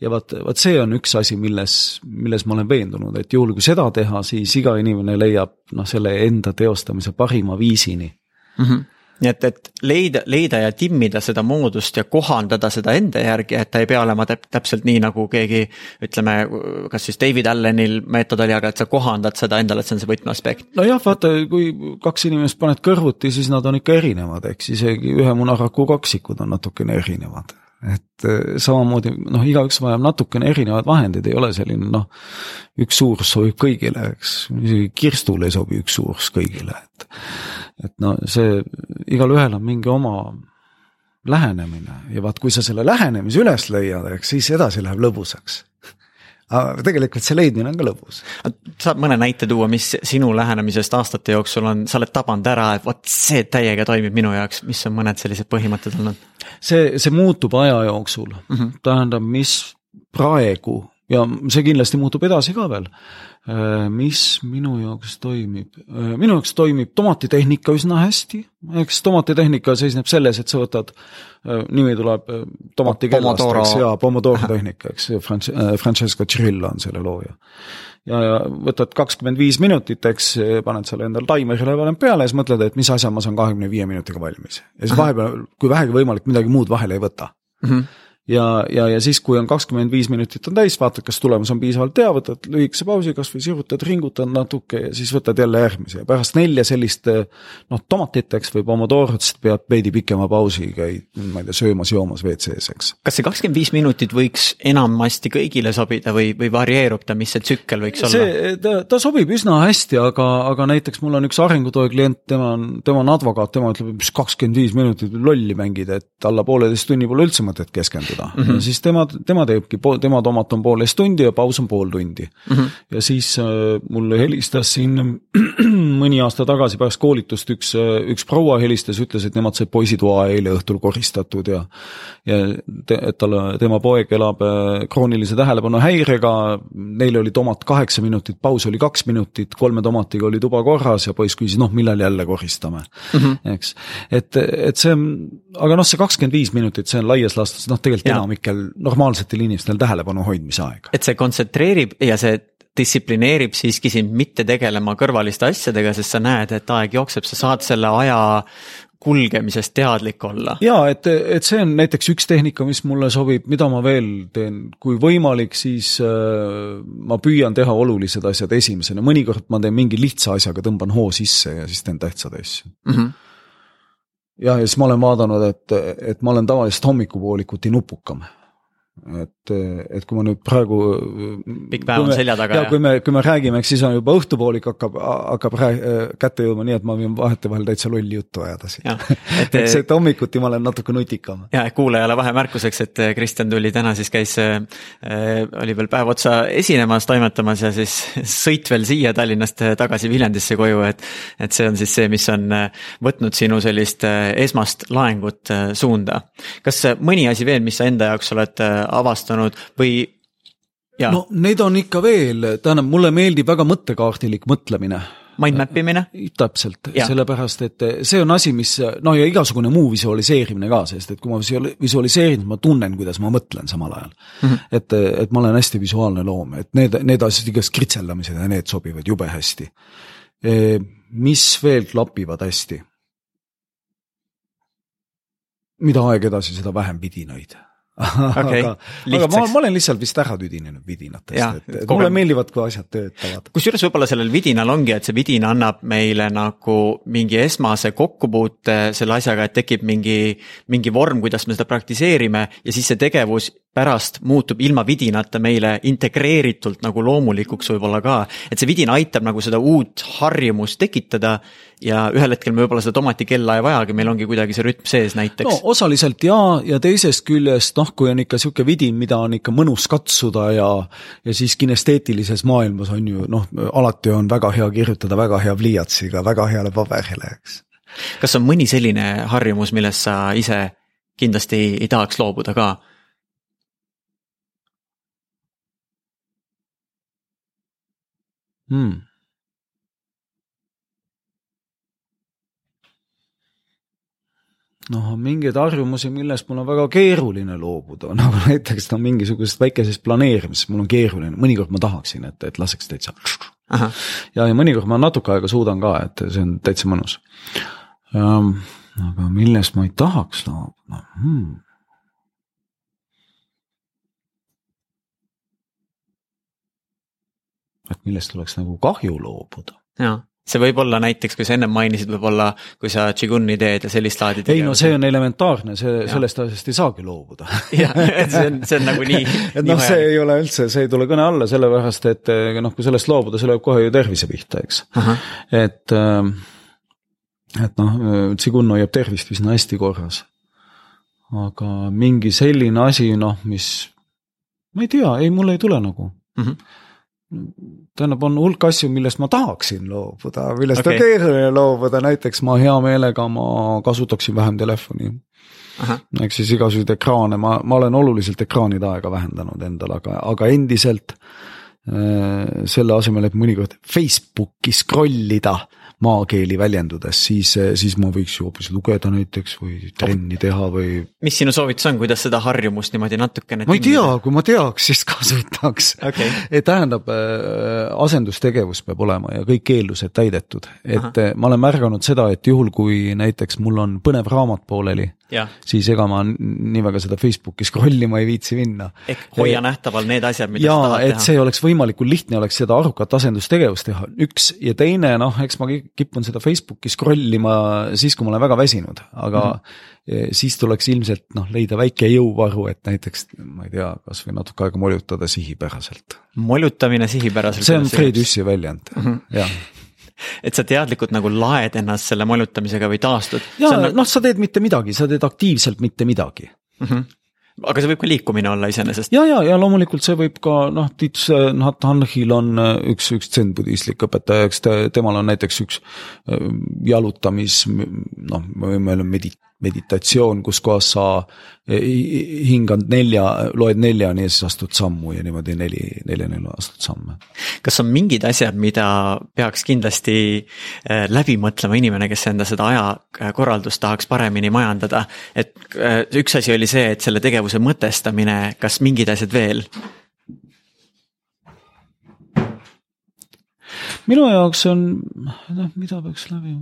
[0.00, 3.62] ja vaat, vaat see on üks asi, milles, milles ma olen veendunud, et juhul kui
[3.62, 8.10] seda teha, siis iga inimene leiab noh, selle enda teostamise parima viisini
[8.58, 8.64] mm.
[8.64, 8.84] -hmm
[9.22, 13.70] nii et, et leida, leida ja timmida seda moodust ja kohandada seda enda järgi, et
[13.70, 15.64] ta ei pea olema täp-, täpselt nii, nagu keegi
[16.04, 16.36] ütleme,
[16.92, 20.04] kas siis David Allenil meetod oli, aga et sa kohandad seda endale, et see on
[20.04, 20.70] see võtmeaspekt.
[20.78, 21.70] nojah, vaata, kui
[22.02, 26.56] kaks inimest paned kõrvuti, siis nad on ikka erinevad, eks isegi ühe munaraku kaksikud on
[26.56, 27.54] natukene erinevad
[27.92, 32.08] et eh, samamoodi noh, igaüks vajab natukene erinevaid vahendeid, ei ole selline noh,
[32.80, 37.08] üks suurus sobib kõigile, eks, isegi kirstule ei sobi üks suurus kõigile, et
[37.84, 38.60] et no see,
[39.10, 40.14] igalühel on mingi oma
[41.26, 41.96] lähenemine.
[42.14, 45.62] Ja vaat, kui sa selle lähenemise üles leiad, eks siis edasi läheb lõbusaks
[46.54, 48.22] aga tegelikult see leidmine on ka lõbus.
[48.80, 52.86] saad mõne näite tuua, mis sinu lähenemisest aastate jooksul on, sa oled tabanud ära, et
[52.86, 56.26] vot see täiega toimib minu jaoks, mis on mõned sellised põhimõtted olnud?
[56.60, 58.74] see, see muutub aja jooksul mm, -hmm.
[58.82, 59.74] tähendab, mis
[60.14, 62.88] praegu ja see kindlasti muutub edasi ka veel
[63.44, 65.74] Äh, mis minu jaoks toimib?
[65.84, 68.38] Äh, minu jaoks toimib tomatitehnika üsna hästi,
[68.80, 70.94] eks tomatitehnika seisneb selles, et sa võtad,
[71.44, 72.30] äh, nimi tuleb
[72.80, 75.10] tomatikellast, eks, jaa, Pomodoro tehnika, eks,
[75.82, 77.36] Francesco Cirillo on selle looja.
[78.08, 80.30] ja, ja võtad kakskümmend viis minutit, eks,
[80.64, 83.68] paned selle endale taimerile paned peale ja siis mõtled, et mis asja ma saan kahekümne
[83.68, 84.62] viie minutiga valmis.
[84.80, 87.28] ja siis vahepeal, kui vähegi võimalik, midagi muud vahele ei võta
[87.60, 87.68] mm.
[87.68, 91.50] -hmm ja, ja, ja siis, kui on kakskümmend viis minutit on täis, vaatad, kas tulemus
[91.52, 96.00] on piisavalt hea, võtad lühikese pausi, kasvõi sirutad, ringutad natuke ja siis võtad jälle järgmise
[96.00, 101.50] ja pärast nelja sellist noh, tomatiteks või pomodorotest pead veidi pikema pausi, käid, ma ei
[101.50, 102.94] tea, söömas-joomas WC-s, eks.
[103.04, 107.44] kas see kakskümmend viis minutit võiks enamasti kõigile sobida või, või varieerub ta, mis see
[107.44, 108.24] tsükkel võiks olla?
[108.24, 112.54] see, ta, ta sobib üsna hästi, aga, aga näiteks mul on üks arengutoe klient, tema
[112.56, 116.88] on, tema on advokaat, tema ütleb, mis kakskümmend viis minutit lolli mängida, et alla pooleteist
[116.88, 118.42] tunni pole üldse mõtet keskenduda kasutada mm.
[118.42, 118.60] -hmm.
[118.60, 122.56] siis tema, tema teebki, tema tomat on poolteist tundi ja paus on pool tundi mm.
[122.56, 122.68] -hmm.
[122.90, 123.44] ja siis äh,
[123.90, 125.20] mulle helistas siin
[126.02, 130.28] mõni aasta tagasi pärast koolitust üks, äh, üks proua helistas, ütles, et nemad said poisitoa
[130.28, 131.64] eile õhtul koristatud ja
[132.26, 132.36] ja
[132.86, 138.66] te, et talle, tema poeg elab äh, kroonilise tähelepanuhäirega, neil oli tomat kaheksa minutit, paus
[138.66, 142.78] oli kaks minutit, kolme tomatiga oli tuba korras ja poiss küsis, noh, millal jälle koristame
[142.78, 143.54] mm, -hmm.
[143.54, 143.74] eks.
[144.10, 144.96] et, et see,
[145.58, 149.46] aga noh, see kakskümmend viis minutit, see on laias laastus, noh, tegelikult tegelikult enamikel normaalsetel
[149.46, 150.90] inimestel tähelepanu hoidmise aeg.
[150.92, 152.38] et see kontsentreerib ja see
[152.74, 157.62] distsiplineerib siiski sind mitte tegelema kõrvaliste asjadega, sest sa näed, et aeg jookseb, sa saad
[157.62, 158.18] selle aja
[159.04, 160.56] kulgemisest teadlik olla.
[160.64, 164.62] ja et, et see on näiteks üks tehnika, mis mulle sobib, mida ma veel teen,
[164.80, 170.38] kui võimalik, siis äh, ma püüan teha olulised asjad esimesena, mõnikord ma teen mingi lihtsa
[170.38, 172.96] asjaga, tõmban hoo sisse ja siis teen tähtsad asju mm.
[172.96, 173.12] -hmm
[174.38, 175.76] jah, ja siis ma olen vaadanud, et,
[176.12, 178.24] et ma olen tavaliselt hommikupoolikuti nupukam
[179.22, 180.78] et, et kui ma nüüd praegu.
[181.70, 182.62] pikk päev on selja taga.
[182.62, 185.56] ja kui me, kui me räägime, eks siis on juba õhtupoolik hakkab, hakkab
[186.20, 188.88] kätte jõudma nii, et ma võin vahetevahel täitsa lolli juttu ajada siin.
[189.44, 191.44] et see, et hommikuti ma olen natuke nutikam.
[191.52, 194.56] ja kuulajale vahemärkuseks, et Kristjan tuli täna siis käis äh,,
[195.60, 197.98] oli veel päev otsa esinemas, toimetamas ja siis
[198.44, 201.04] sõit veel siia Tallinnast tagasi Viljandisse koju, et.
[201.38, 202.48] et see on siis see, mis on
[203.04, 206.22] võtnud sinu sellist esmast laengut suunda.
[206.64, 209.33] kas mõni asi veel, mis sa enda jaoks oled avastanud
[209.78, 209.96] või
[211.00, 211.10] ja.
[211.10, 215.02] no neid on ikka veel, tähendab, mulle meeldib väga mõttekaardilik mõtlemine
[215.42, 216.04] Mind map imine?
[216.38, 221.22] täpselt, sellepärast et see on asi, mis noh, ja igasugune muu visualiseerimine ka, sest et
[221.22, 224.48] kui ma visualiseerin, ma tunnen, kuidas ma mõtlen samal ajal mm.
[224.48, 224.62] -hmm.
[224.78, 228.70] et, et ma olen hästi visuaalne loom, et need, need asjad, igast kritseldamised ja need
[228.70, 229.70] sobivad jube hästi.
[231.10, 232.82] mis veel klapivad hästi?
[235.80, 237.56] mida aeg edasi, seda vähem vidinaid
[237.94, 238.72] okay, aga,
[239.06, 243.50] aga ma, ma olen lihtsalt vist ära tüdinenud vidinatest, et, mulle meeldivad, kui asjad töötavad.
[243.54, 246.78] kusjuures võib-olla sellel vidinal ongi, et see vidin annab meile nagu
[247.14, 250.18] mingi esmase kokkupuute selle asjaga, et tekib mingi,
[250.74, 255.78] mingi vorm, kuidas me seda praktiseerime ja siis see tegevus pärast muutub ilma vidinata meile
[255.90, 258.16] integreeritult nagu loomulikuks võib-olla ka.
[258.50, 261.38] et see vidin aitab nagu seda uut harjumust tekitada
[261.82, 265.16] ja ühel hetkel me võib-olla seda tomatikella ei vajagi, meil ongi kuidagi see rütm sees
[265.18, 265.48] näiteks.
[265.48, 269.54] no osaliselt jaa, ja teisest küljest noh, kui on ikka sihuke vidin, mida on ikka
[269.54, 270.70] mõnus katsuda ja
[271.24, 276.24] ja siis kinesteetilises maailmas on ju noh, alati on väga hea kirjutada väga hea pliiatsiga
[276.24, 277.60] väga heale paberile, eks.
[278.22, 280.68] kas on mõni selline harjumus, millest sa ise
[281.18, 282.74] kindlasti ei tahaks loobuda ka?
[288.70, 288.94] Hmm..
[294.92, 300.04] noh, on mingeid harjumusi, millest mul on väga keeruline loobuda, nagu näiteks no mingisugusest väikesest
[300.04, 303.14] planeerimisest, mul on keeruline, mõnikord ma tahaksin, et, et laseks täitsa.
[304.36, 307.18] ja, ja mõnikord ma natuke aega suudan ka, et see on täitsa mõnus
[308.14, 308.56] um,.
[308.94, 311.54] aga millest ma ei tahaks loobuda hmm.?
[317.90, 319.76] Et millest tuleks nagu kahju loobuda.
[320.00, 323.90] jaa, see võib olla näiteks, kui sa ennem mainisid, võib-olla kui sa Qiguni teed ja
[323.92, 327.48] sellist laadi ei no see on elementaarne, see, sellest asjast ei saagi loobuda.
[327.82, 329.22] jah, et see on, see on nagu nii
[329.60, 332.86] et noh, see ei ole üldse, see ei tule kõne alla, sellepärast et noh, kui
[332.86, 334.84] sellest loobuda, see lööb kohe ju tervise pihta, eks.
[335.48, 336.34] et, ähm,
[337.64, 337.98] et noh,
[338.40, 340.22] Qigun hoiab tervist üsna hästi korras.
[341.32, 343.88] aga mingi selline asi, noh, mis,
[344.76, 346.44] ma ei tea, ei, mul ei tule nagu mm.
[346.44, 346.80] -hmm
[347.96, 350.96] tähendab, on hulk asju, millest ma tahaksin loobuda, millest okay.
[350.96, 353.46] on keeruline loobuda, näiteks ma hea meelega, ma
[353.84, 355.12] kasutaksin vähem telefoni.
[356.22, 361.16] ehk siis igasuguseid ekraane, ma, ma olen oluliselt ekraanide aega vähendanud endal, aga, aga endiselt
[361.18, 368.38] äh, selle asemel, et mõnikord Facebooki scroll ida äh, maakeeli väljendudes, siis, siis ma võiks
[368.38, 371.02] ju hoopis lugeda näiteks või trenni teha või.
[371.24, 373.68] mis sinu soovitus on, kuidas seda harjumust niimoodi natukene?
[373.68, 376.30] ma ei tea, kui ma teaks, siis kasutaks okay..
[376.50, 381.32] et tähendab, äh, asendustegevus peab olema ja kõik eeldused täidetud, et Aha.
[381.38, 385.08] Ma olen märganud seda, et juhul, kui näiteks mul on põnev raamat pooleli,
[385.64, 388.90] siis ega ma nii väga seda Facebooki scroll ima ei viitsi minna.
[389.10, 391.16] ehk hoia nähtaval need asjad, mida ja, sa tahad teha.
[391.16, 395.58] et see oleks võimalikult lihtne, oleks seda arukat asendustegevust teha, üks ja teine noh, eks
[395.60, 397.56] ma kipun seda Facebooki scroll ima
[397.98, 400.34] siis, kui ma olen väga väsinud, aga mm.
[400.36, 404.80] siis tuleks ilmselt noh, leida väike jõuvaru, et näiteks ma ei tea, kasvõi natuke aega
[404.80, 406.20] molutada sihipäraselt.
[406.36, 407.66] molutamine sihipäraselt.
[407.66, 409.40] see on Fred Jüssi väljend mm, -hmm.
[409.40, 409.56] jah
[410.46, 413.52] et sa teadlikult nagu laed ennast selle molutamisega või taastud.
[413.62, 413.96] ja nagu...
[413.96, 416.88] noh, sa teed mitte midagi, sa teed aktiivselt mitte midagi mm.
[416.88, 417.12] -hmm
[417.62, 419.12] aga see võib ka liikumine olla iseenesest.
[419.14, 423.30] ja, ja, ja loomulikult see võib ka noh, Tits Nhat Hanhil on äh, üks, üks
[423.30, 426.48] zen-budistlik õpetaja, eks ta, temal on näiteks üks äh,
[426.90, 431.06] jalutamis noh, me võime öelda medit-, meditatsioon, kus kohas sa
[431.68, 431.80] eh,
[432.48, 433.24] hingad nelja,
[433.58, 437.18] loed neljani ja siis astud sammu ja niimoodi neli, neljani astud samme.
[437.64, 438.86] kas on mingid asjad, mida
[439.36, 445.04] peaks kindlasti eh, läbi mõtlema inimene, kes enda seda ajakorraldust tahaks paremini majandada?
[445.34, 449.64] et eh, üks asi oli see, et selle tegevuse mõtestamine, kas mingid asjad veel?
[454.10, 454.84] minu jaoks on,
[455.56, 456.58] noh, mida peaks läbi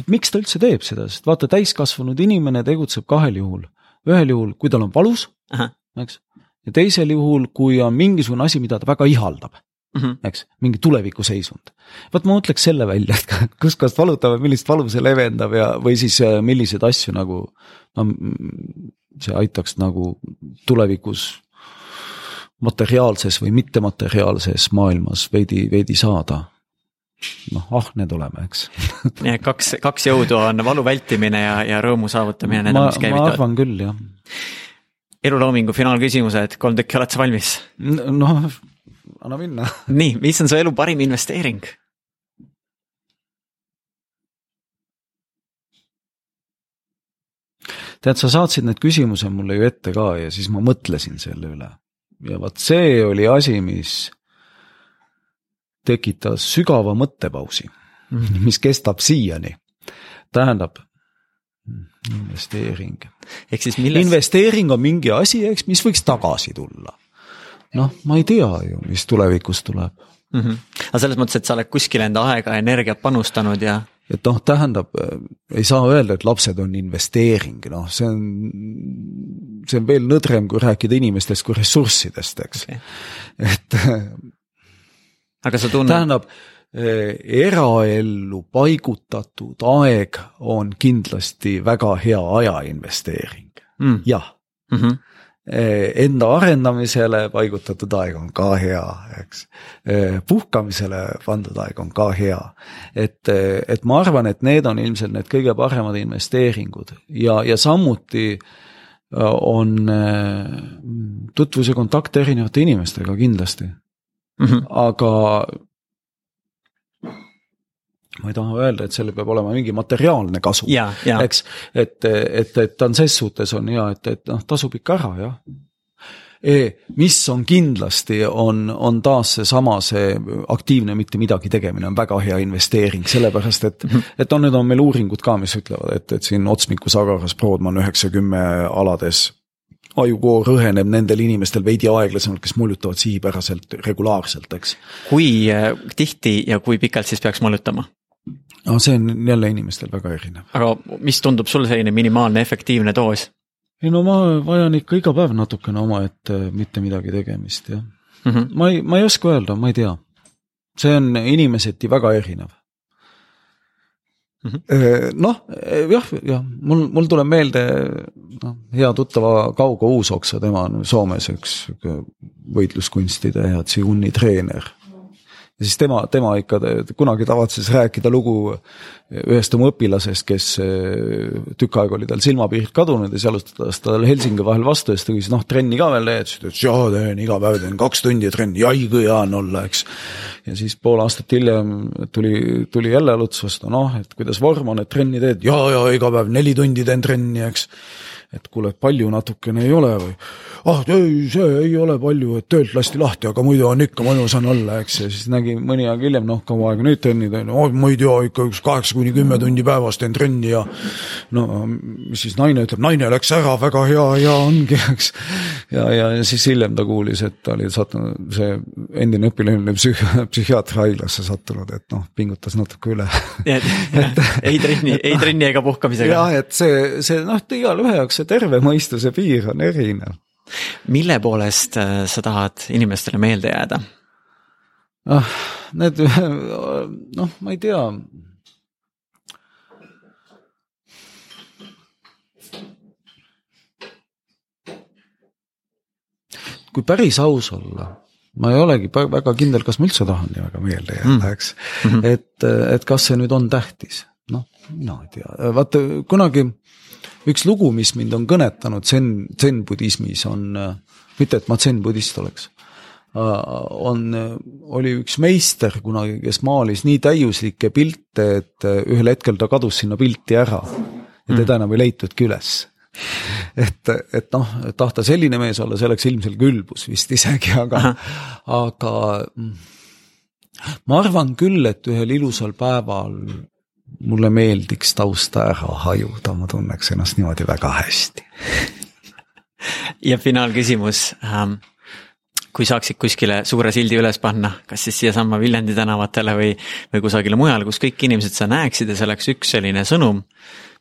[0.00, 3.64] et miks ta üldse teeb seda, sest vaata, täiskasvanud inimene tegutseb kahel juhul.
[4.08, 5.26] ühel juhul, kui tal on valus,
[6.00, 6.20] eks,
[6.66, 9.52] ja teisel juhul, kui on mingisugune asi, mida ta väga ihaldab
[9.94, 10.16] mm, -hmm.
[10.24, 11.72] eks, mingi tulevikuseisund.
[12.14, 16.20] vot ma mõtleks selle välja, et kuskohast valutab, millist valu see leevendab ja, või siis
[16.20, 17.46] äh, milliseid asju nagu
[17.96, 18.06] no
[19.20, 20.18] see aitaks nagu
[20.66, 21.42] tulevikus
[22.60, 26.44] materiaalses või mittemateriaalses maailmas veidi, veidi saada
[27.54, 28.66] noh, ahned oleme, eks
[29.24, 33.00] nii et kaks, kaks jõudu on valu vältimine ja, ja rõõmu saavutamine, need on, mis
[33.00, 33.28] käivitavad.
[33.28, 33.98] ma arvan küll, jah.
[35.30, 37.52] eluloomingu finaalküsimused, kolm tükki, oled sa valmis?
[37.80, 38.48] noh,
[39.20, 39.68] anna minna.
[40.00, 41.62] nii, mis on su elu parim investeering?
[48.00, 51.68] tead, sa saatsid need küsimused mulle ju ette ka ja siis ma mõtlesin selle üle.
[52.24, 54.08] ja vot see oli asi, mis
[55.90, 58.46] tekitas sügava mõttepausi mm, -hmm.
[58.46, 59.56] mis kestab siiani.
[60.32, 60.78] tähendab,
[62.10, 62.98] investeering.
[63.52, 64.06] ehk siis milles?
[64.06, 66.96] investeering on mingi asi, eks, mis võiks tagasi tulla.
[67.74, 69.92] noh, ma ei tea ju, mis tulevikus tuleb.
[70.32, 70.40] mm.
[70.40, 70.56] -hmm.
[70.88, 74.40] aga selles mõttes, et sa oled kuskile enda aega ja energiat panustanud ja et noh,
[74.42, 74.90] tähendab,
[75.54, 78.24] ei saa öelda, et lapsed on investeering, noh, see on,
[79.70, 82.80] see on veel nõdrem, kui rääkida inimestest kui ressurssidest, eks okay..
[83.38, 83.78] et.
[85.44, 85.92] aga sa tunned.
[85.92, 86.26] tähendab,
[86.70, 94.36] eraellu paigutatud aeg on kindlasti väga hea aja investeering mm., jah
[94.70, 94.78] mm.
[94.78, 94.98] -hmm
[95.50, 98.82] Eh, enda arendamisele paigutatud aeg on ka hea,
[99.18, 99.46] eks.
[99.88, 102.38] Eh, puhkamisele pandud aeg on ka hea.
[102.94, 107.56] et, eh, et ma arvan, et need on ilmselt need kõige paremad investeeringud ja, ja
[107.56, 108.38] samuti
[109.10, 109.90] on
[111.34, 113.66] tutvus ja kontakt erinevate inimestega kindlasti
[114.40, 114.46] mm.
[114.46, 114.66] -hmm.
[114.70, 115.46] aga
[118.22, 120.68] ma ei taha öelda, et sellel peab olema mingi materiaalne kasu,
[121.24, 124.98] eks, et, et, et ta on ses suhtes on hea, et, et noh, tasub ikka
[124.98, 125.34] ära jah
[126.42, 126.70] e,.
[126.96, 130.14] mis on kindlasti, on, on taas seesama, see
[130.48, 134.14] aktiivne mitte midagi tegemine on väga hea investeering, sellepärast et -hmm.
[134.18, 137.76] et on, nüüd on meil uuringud ka, mis ütlevad, et, et siin otsmikus, agaras, Broadman
[137.76, 139.30] üheksa, kümme alades
[140.02, 144.76] ajukoor õheneb nendel inimestel veidi aeglasemalt, kes moljutavad sihipäraselt regulaarselt, eks.
[145.08, 147.84] kui äh, tihti ja kui pikalt siis peaks moljutama?
[148.66, 150.44] no see on jälle inimestel väga erinev.
[150.52, 153.30] aga mis tundub sul selline minimaalne efektiivne doos?
[153.82, 158.32] ei no ma vajan ikka iga päev natukene omaette mitte midagi tegemist, jah mm.
[158.32, 158.48] -hmm.
[158.54, 159.96] ma ei, ma ei oska öelda, ma ei tea.
[160.78, 162.59] see on inimeseti väga erinev
[164.44, 165.20] mm -hmm..
[165.20, 165.42] noh,
[165.90, 167.64] jah, jah, mul, mul tuleb meelde
[168.42, 171.56] noh, hea tuttava Kaugo Uusoksa, tema on Soomes üks
[172.54, 174.66] võitluskunstide ja tsiuni treener
[175.60, 176.58] ja siis tema, tema ikka
[176.96, 178.54] kunagi tavatses rääkida lugu
[179.10, 184.06] ühest oma õpilasest, kes eh, tükk aega oli tal silmapiirt kadunud ja siis alustas tal
[184.06, 186.62] Helsingi vahel vastu ja siis ta küsis, noh trenni ka veel teed, siis ta ütles
[186.64, 189.82] jaa teen iga päev teen kaks tundi trenni, ai kui hea on olla, eks.
[190.48, 191.74] ja siis pool aastat hiljem
[192.14, 192.34] tuli,
[192.72, 196.12] tuli jälle Luts vastu, noh, et kuidas vorm on, et trenni teed, jaa, jaa iga
[196.14, 197.66] päev neli tundi teen trenni, eks.
[198.30, 200.12] Et kuule, palju natukene ei ole või?
[200.70, 204.36] Ah ei, see ei ole palju, et töölt lasti lahti, aga muidu on ikka mõnus
[204.38, 207.50] on olla, eks, ja siis nägi mõni aeg hiljem, noh, kaua aega nüüd trenni teen,
[207.50, 210.60] oh ma ei tea, ikka üks kaheksa kuni kümme tundi päevas teen trenni ja
[211.34, 215.10] no mis siis naine ütleb, naine läks ära, väga hea, ja ongi, eks.
[215.74, 218.54] ja, ja, ja siis hiljem ta kuulis, et ta oli sattunud, see
[219.00, 223.08] endine õpilane oli psühh-, psühhiaatri haiglasse sattunud, et noh, pingutas natuke üle.
[224.50, 226.14] Ei trenni, ei trenni ega puhkamisega.
[226.14, 230.18] jah, et see, see noh, igaühe jaoks see terve mõistuse piir on erinev
[230.88, 233.80] mille poolest äh, sa tahad inimestele meelde jääda?
[235.10, 235.30] ah,
[235.72, 236.02] need,
[237.18, 237.84] noh, ma ei tea.
[246.70, 247.88] kui päris aus olla,
[248.38, 251.54] ma ei olegi väga kindel, kas ma üldse tahan nii väga meelde jääda mm., eks
[251.56, 251.90] mm.
[251.90, 252.04] -hmm.
[252.06, 256.46] et, et kas see nüüd on tähtis, noh, mina ei tea, vaata kunagi
[257.30, 260.48] üks lugu, mis mind on kõnetanud zen, zen-budismis on,
[261.18, 262.48] mitte et ma zen-budist oleks,
[263.14, 264.04] on,
[264.78, 269.98] oli üks meister kunagi, kes maalis nii täiuslikke pilte, et ühel hetkel ta kadus sinna
[270.00, 270.60] pilti ära
[271.30, 271.56] ja teda mm.
[271.58, 272.52] enam ei leitudki üles.
[273.60, 277.92] Et, et noh, tahta selline mees olla, see oleks ilmselge ülbus vist isegi, aga,
[278.50, 278.92] aga
[279.30, 279.52] mm,
[280.90, 283.16] ma arvan küll, et ühel ilusal päeval
[284.00, 288.24] mulle meeldiks tausta ära hajuda, ma tunneks ennast niimoodi väga hästi
[290.12, 291.60] ja finaalküsimus ähm,.
[292.56, 296.48] kui saaksid kuskile suure sildi üles panna, kas siis siiasamma Viljandi tänavatele või,
[296.92, 300.24] või kusagile mujale, kus kõik inimesed seda näeksid ja see oleks üks selline sõnum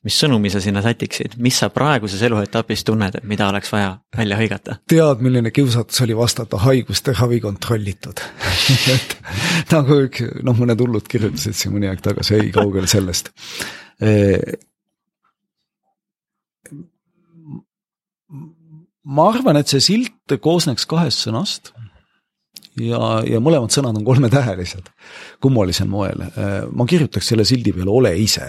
[0.06, 4.38] mis sõnumi sa sinna sätiksid, mis sa praeguses eluetapis tunned, et mida oleks vaja välja
[4.40, 4.78] hõigata?
[4.90, 8.24] tead, milline kiusatus oli vastata haiguste ravi kontrollitud.
[9.60, 13.32] Et nagu üks, noh, mõned hullud kirjutasid siin mõni aeg tagasi, ei kaugel sellest.
[19.10, 21.74] Ma arvan, et see silt koosneks kahest sõnast.
[22.80, 24.88] Ja, ja mõlemad sõnad on kolmetähelised,
[25.44, 26.24] kummalisel moel.
[26.72, 28.48] ma kirjutaks selle sildi peale ole ise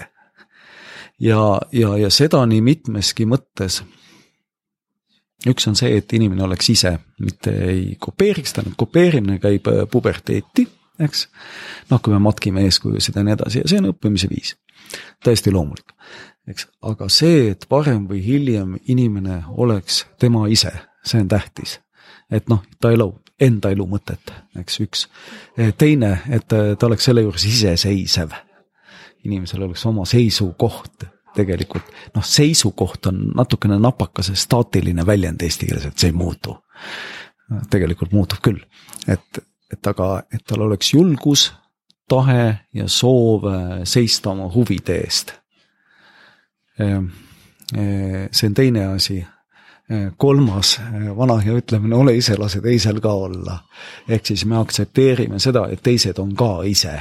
[1.21, 3.81] ja, ja, ja seda nii mitmeski mõttes.
[5.47, 10.67] üks on see, et inimene oleks ise, mitte ei kopeeriks, tähendab kopeerimine käib äh, puberteeti,
[10.99, 11.27] eks.
[11.89, 14.55] noh, kui me matkime eeskujusid ja nii edasi ja see on õppimise viis,
[15.23, 15.95] täiesti loomulik,
[16.49, 20.73] eks, aga see, et varem või hiljem inimene oleks tema ise,
[21.05, 21.79] see on tähtis.
[22.31, 25.07] et noh, ta elab enda elu mõtet, eks üks.
[25.77, 28.37] teine, et ta oleks selle juures iseseisev
[29.23, 31.05] inimesel oleks oma seisukoht
[31.35, 36.57] tegelikult, noh, seisukoht on natukene napakas ja staatiline väljend eesti keeles, et see ei muutu.
[37.69, 38.59] tegelikult muutub küll,
[39.11, 39.39] et,
[39.73, 41.49] et aga, et tal oleks julgus,
[42.07, 43.43] tahe ja soov
[43.83, 45.33] seista oma huvide eest.
[46.77, 49.19] see on teine asi
[50.17, 50.79] kolmas
[51.17, 53.59] vana hea ütlemine, ole ise, lase teisel ka olla.
[54.07, 56.95] ehk siis me aktsepteerime seda, et teised on ka ise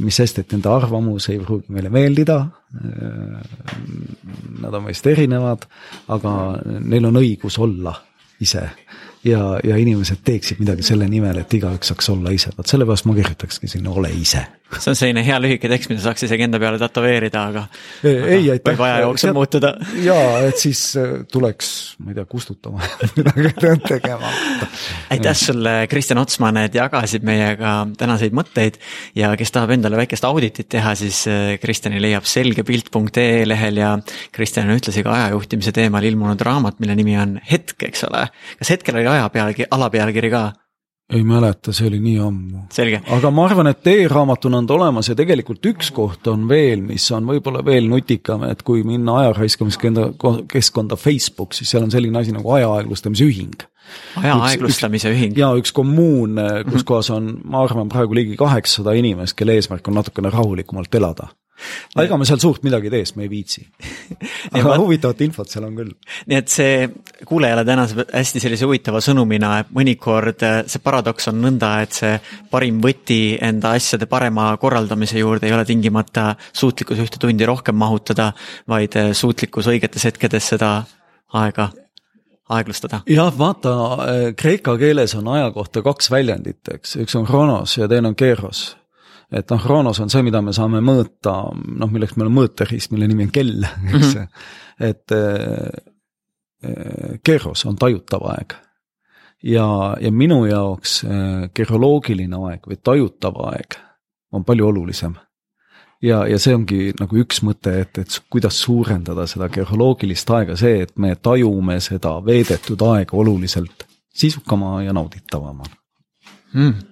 [0.00, 2.38] mis sest, et nende arvamus ei pruugi meile meeldida.
[4.60, 5.66] Nad on meist erinevad,
[6.14, 6.32] aga
[6.64, 7.94] neil on õigus olla
[8.40, 8.68] ise
[9.24, 13.16] ja, ja inimesed teeksid midagi selle nimel, et igaüks saaks olla ise, vot sellepärast ma
[13.18, 14.44] kirjutakski sinna ole ise.
[14.78, 17.64] See on selline hea lühike tekst, mida saaks isegi enda peale tätoveerida, aga.
[18.06, 18.70] ei, aitäh.
[18.70, 19.72] võib aja jooksul muutuda.
[20.04, 21.70] jaa, et siis äh, tuleks,
[22.04, 22.82] ma ei tea, kustutama
[23.18, 24.32] midagi tegema.
[25.14, 28.78] aitäh sulle, Kristjan Otsman, et jagasid meiega tänaseid mõtteid
[29.18, 33.96] ja kes tahab endale väikest auditit teha, siis äh, Kristjani leiab selgepilt.ee lehel ja
[34.32, 38.26] Kristjan on ühtlasi ka ajajuhtimise teemal ilmunud raamat, mille nimi on Hetk, eks ole.
[38.60, 40.44] kas hetkel oli aja pealkiri, alapealkiri ka?
[41.10, 42.62] Ei mäleta, see oli nii ammu.
[43.16, 47.06] aga ma arvan, et e-raamatuna on ta olemas ja tegelikult üks koht on veel, mis
[47.16, 52.34] on võib-olla veel nutikam, et kui minna aja raiskamiskeskkonda Facebook, siis seal on selline asi
[52.36, 53.66] nagu aja aeglustamise ühing.
[54.22, 55.36] aja aeglustamise ühing?
[55.38, 56.38] jaa, üks kommuun,
[56.68, 56.86] kus mhm.
[56.92, 61.32] kohas on, ma arvan, praegu ligi kaheksasada inimest, kelle eesmärk on natukene rahulikumalt elada
[61.94, 63.64] aga ega me seal suurt midagi ei tee, sest me ei viitsi.
[64.54, 64.76] aga ma...
[64.80, 65.92] huvitavat infot seal on küll.
[66.30, 66.88] nii et see
[67.28, 72.14] kuulajale tänase hästi sellise huvitava sõnumina, et mõnikord äh, see paradoks on nõnda, et see
[72.52, 78.32] parim võti enda asjade parema korraldamise juurde ei ole tingimata suutlikkus ühte tundi rohkem mahutada,
[78.70, 80.74] vaid äh, suutlikkus õigetes hetkedes seda
[81.36, 81.70] aega
[82.50, 83.02] aeglustada.
[83.06, 83.72] jah, vaata,
[84.06, 88.18] äh, kreeka keeles on aja kohta kaks väljendit, eks, üks on chronos ja teine on
[88.18, 88.79] keeros
[89.32, 93.06] et noh, Chronos on see, mida me saame mõõta, noh, milleks meil on mõõteriist, mille
[93.10, 94.26] nimi on kell, eks mm, -hmm.
[94.90, 95.70] et äh,
[97.24, 98.50] Keros on tajutav aeg.
[99.42, 103.68] ja, ja minu jaoks äh, geroloogiline aeg või tajutav aeg
[104.32, 105.14] on palju olulisem.
[106.02, 110.82] ja, ja see ongi nagu üks mõte, et, et kuidas suurendada seda geroloogilist aega, see,
[110.82, 115.74] et me tajume seda veedetud aega oluliselt sisukama ja nauditavamana
[116.52, 116.89] mm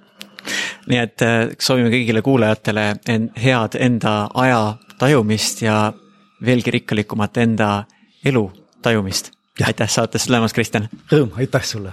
[0.89, 5.93] nii et äh, soovime kõigile kuulajatele en, head enda aja tajumist ja
[6.45, 7.71] veelgi rikkalikumat enda
[8.25, 8.45] elu
[8.83, 9.33] tajumist.
[9.67, 10.89] aitäh saatesse tulemast, Kristjan!
[11.13, 11.93] Rõõm, aitäh sulle!